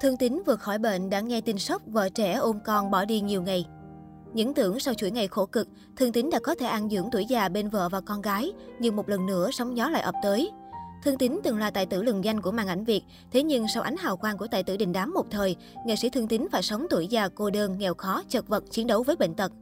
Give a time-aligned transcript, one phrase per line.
[0.00, 3.20] Thương Tín vừa khỏi bệnh đã nghe tin sốc vợ trẻ ôm con bỏ đi
[3.20, 3.66] nhiều ngày.
[4.34, 7.24] Những tưởng sau chuỗi ngày khổ cực, Thương Tín đã có thể ăn dưỡng tuổi
[7.24, 10.50] già bên vợ và con gái, nhưng một lần nữa sóng gió lại ập tới.
[11.04, 13.02] Thương Tín từng là tài tử lừng danh của màn ảnh Việt,
[13.32, 15.56] thế nhưng sau ánh hào quang của tài tử đình đám một thời,
[15.86, 18.86] nghệ sĩ Thương Tín phải sống tuổi già cô đơn, nghèo khó, chật vật chiến
[18.86, 19.52] đấu với bệnh tật.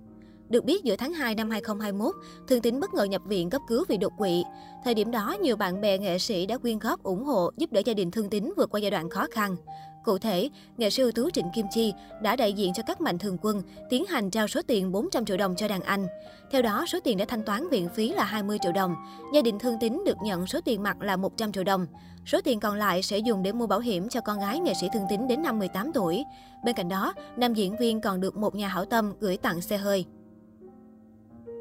[0.48, 2.14] Được biết giữa tháng 2 năm 2021,
[2.48, 4.45] Thương Tín bất ngờ nhập viện cấp cứu vì đột quỵ.
[4.84, 7.80] Thời điểm đó, nhiều bạn bè nghệ sĩ đã quyên góp ủng hộ giúp đỡ
[7.84, 9.57] gia đình Thương Tín vượt qua giai đoạn khó khăn.
[10.06, 11.92] Cụ thể, nghệ sĩ ưu tú Trịnh Kim Chi
[12.23, 15.37] đã đại diện cho các mạnh thường quân tiến hành trao số tiền 400 triệu
[15.37, 16.06] đồng cho đàn anh.
[16.51, 18.95] Theo đó, số tiền đã thanh toán viện phí là 20 triệu đồng.
[19.34, 21.87] Gia đình Thương Tín được nhận số tiền mặt là 100 triệu đồng.
[22.27, 24.88] Số tiền còn lại sẽ dùng để mua bảo hiểm cho con gái nghệ sĩ
[24.92, 26.25] Thương Tín đến năm 18 tuổi.
[26.64, 29.77] Bên cạnh đó, nam diễn viên còn được một nhà hảo tâm gửi tặng xe
[29.77, 30.06] hơi.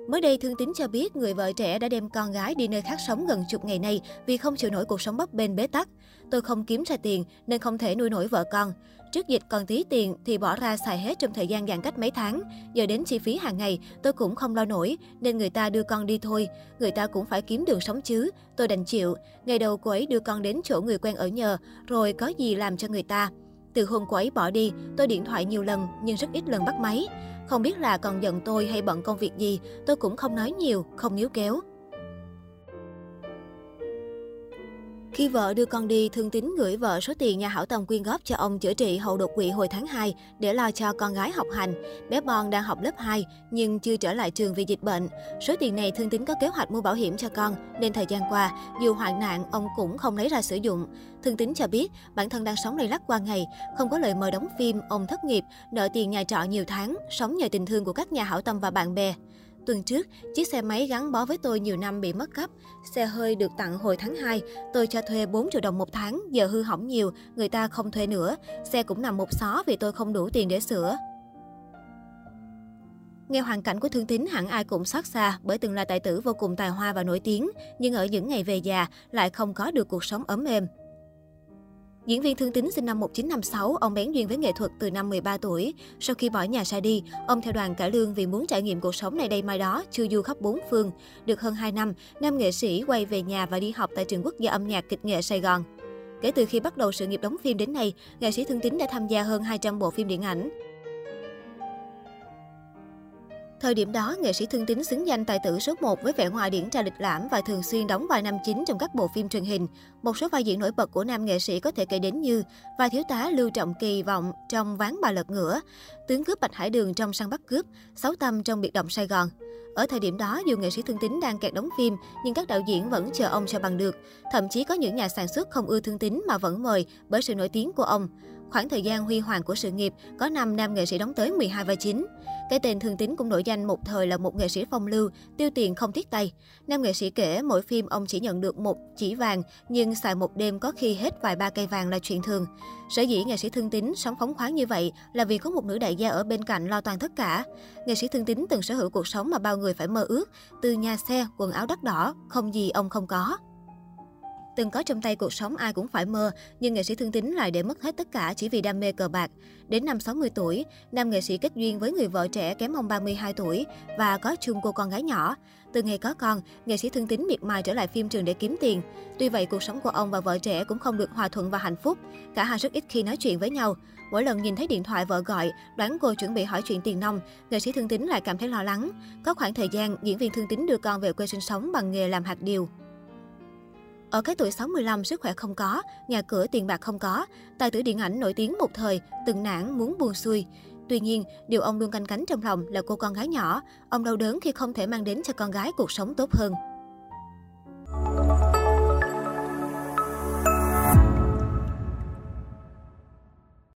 [0.08, 2.82] Mới đây, Thương Tín cho biết người vợ trẻ đã đem con gái đi nơi
[2.82, 5.68] khác sống gần chục ngày nay vì không chịu nổi cuộc sống bấp bênh bế
[5.68, 5.90] tắc.
[6.32, 8.74] Tôi không kiếm ra tiền nên không thể nuôi nổi vợ con.
[9.12, 12.00] Trước dịch còn tí tiền thì bỏ ra xài hết trong thời gian giãn cách
[12.00, 12.42] mấy tháng.
[12.74, 15.84] Giờ đến chi phí hàng ngày tôi cũng không lo nổi nên người ta đưa
[15.84, 16.48] con đi thôi.
[16.80, 18.30] Người ta cũng phải kiếm đường sống chứ.
[18.58, 19.16] Tôi đành chịu.
[19.46, 22.56] Ngày đầu cô ấy đưa con đến chỗ người quen ở nhờ rồi có gì
[22.56, 23.30] làm cho người ta.
[23.76, 26.66] Từ hôm cô ấy bỏ đi, tôi điện thoại nhiều lần nhưng rất ít lần
[26.66, 27.08] bắt máy.
[27.48, 30.52] Không biết là còn giận tôi hay bận công việc gì, tôi cũng không nói
[30.52, 31.60] nhiều, không níu kéo.
[35.16, 38.04] Khi vợ đưa con đi, Thương Tín gửi vợ số tiền nhà hảo tâm quyên
[38.04, 41.14] góp cho ông chữa trị hậu đột quỵ hồi tháng 2 để lo cho con
[41.14, 41.74] gái học hành.
[42.10, 45.08] Bé Bon đang học lớp 2 nhưng chưa trở lại trường vì dịch bệnh.
[45.42, 48.06] Số tiền này Thương Tín có kế hoạch mua bảo hiểm cho con nên thời
[48.10, 50.86] gian qua, dù hoạn nạn, ông cũng không lấy ra sử dụng.
[51.24, 53.46] Thương Tín cho biết bản thân đang sống lây lắc qua ngày,
[53.78, 56.96] không có lời mời đóng phim, ông thất nghiệp, nợ tiền nhà trọ nhiều tháng,
[57.10, 59.14] sống nhờ tình thương của các nhà hảo tâm và bạn bè.
[59.66, 62.50] Tuần trước, chiếc xe máy gắn bó với tôi nhiều năm bị mất cắp.
[62.96, 64.42] Xe hơi được tặng hồi tháng 2,
[64.74, 67.92] tôi cho thuê 4 triệu đồng một tháng, giờ hư hỏng nhiều, người ta không
[67.92, 68.36] thuê nữa.
[68.64, 70.98] Xe cũng nằm một xó vì tôi không đủ tiền để sửa.
[73.30, 76.00] Nghe hoàn cảnh của Thương Tín hẳn ai cũng xót xa bởi từng là tài
[76.00, 77.50] tử vô cùng tài hoa và nổi tiếng,
[77.80, 80.68] nhưng ở những ngày về già lại không có được cuộc sống ấm êm.
[82.06, 85.10] Diễn viên Thương Tín sinh năm 1956, ông bén duyên với nghệ thuật từ năm
[85.10, 85.74] 13 tuổi.
[86.00, 88.82] Sau khi bỏ nhà ra đi, ông theo đoàn cải lương vì muốn trải nghiệm
[88.82, 90.92] cuộc sống này đây mai đó, chưa du khắp bốn phương.
[91.26, 94.24] Được hơn 2 năm, nam nghệ sĩ quay về nhà và đi học tại trường
[94.24, 95.64] quốc gia âm nhạc kịch nghệ Sài Gòn.
[96.22, 98.78] Kể từ khi bắt đầu sự nghiệp đóng phim đến nay, nghệ sĩ Thương Tín
[98.78, 100.50] đã tham gia hơn 200 bộ phim điện ảnh.
[103.60, 106.30] Thời điểm đó, nghệ sĩ Thương Tín xứng danh tài tử số 1 với vẻ
[106.30, 109.08] ngoài điển trai lịch lãm và thường xuyên đóng vai nam chính trong các bộ
[109.16, 109.68] phim truyền hình.
[110.02, 112.44] Một số vai diễn nổi bật của nam nghệ sĩ có thể kể đến như
[112.80, 115.60] vai thiếu tá Lưu Trọng Kỳ vọng trong Ván bà lật ngửa,
[116.08, 119.08] tướng cướp Bạch Hải Đường trong Săn bắt cướp, Sáu Tâm trong Biệt động Sài
[119.08, 119.30] Gòn.
[119.76, 121.96] Ở thời điểm đó, dù nghệ sĩ Thương Tín đang kẹt đóng phim,
[122.26, 123.96] nhưng các đạo diễn vẫn chờ ông cho bằng được.
[124.32, 127.22] Thậm chí có những nhà sản xuất không ưa Thương Tín mà vẫn mời bởi
[127.22, 128.08] sự nổi tiếng của ông.
[128.52, 131.32] Khoảng thời gian huy hoàng của sự nghiệp, có năm nam nghệ sĩ đóng tới
[131.32, 132.06] 12 vai chính.
[132.50, 135.10] Cái tên Thương Tín cũng nổi danh một thời là một nghệ sĩ phong lưu,
[135.38, 136.34] tiêu tiền không tiếc tay.
[136.68, 140.16] Nam nghệ sĩ kể mỗi phim ông chỉ nhận được một chỉ vàng, nhưng xài
[140.16, 142.46] một đêm có khi hết vài ba cây vàng là chuyện thường.
[142.90, 145.66] Sở dĩ nghệ sĩ Thương Tín sống phóng khoáng như vậy là vì có một
[145.66, 147.46] nữ đại gia ở bên cạnh lo toàn tất cả.
[147.88, 150.30] Nghệ sĩ Thương Tín từng sở hữu cuộc sống mà bao người phải mơ ước,
[150.62, 153.38] từ nhà xe, quần áo đắt đỏ, không gì ông không có.
[154.56, 157.26] Từng có trong tay cuộc sống ai cũng phải mơ, nhưng nghệ sĩ Thương Tín
[157.26, 159.32] lại để mất hết tất cả chỉ vì đam mê cờ bạc.
[159.68, 162.88] Đến năm 60 tuổi, nam nghệ sĩ kết duyên với người vợ trẻ kém ông
[162.88, 163.66] 32 tuổi
[163.98, 165.36] và có chung cô con gái nhỏ.
[165.74, 168.34] Từ ngày có con, nghệ sĩ Thương Tín miệt mài trở lại phim trường để
[168.34, 168.82] kiếm tiền.
[169.20, 171.58] Tuy vậy, cuộc sống của ông và vợ trẻ cũng không được hòa thuận và
[171.58, 171.98] hạnh phúc.
[172.36, 173.76] Cả hai rất ít khi nói chuyện với nhau.
[174.12, 177.00] Mỗi lần nhìn thấy điện thoại vợ gọi, đoán cô chuẩn bị hỏi chuyện tiền
[177.00, 178.92] nông, nghệ sĩ Thương Tín lại cảm thấy lo lắng.
[179.24, 181.92] Có khoảng thời gian, diễn viên Thương Tín đưa con về quê sinh sống bằng
[181.92, 182.70] nghề làm hạt điều.
[184.16, 187.26] Ở cái tuổi 65, sức khỏe không có, nhà cửa tiền bạc không có,
[187.60, 190.46] tài tử điện ảnh nổi tiếng một thời, từng nản muốn buông xuôi.
[190.90, 193.62] Tuy nhiên, điều ông luôn canh cánh trong lòng là cô con gái nhỏ.
[193.90, 196.54] Ông đau đớn khi không thể mang đến cho con gái cuộc sống tốt hơn.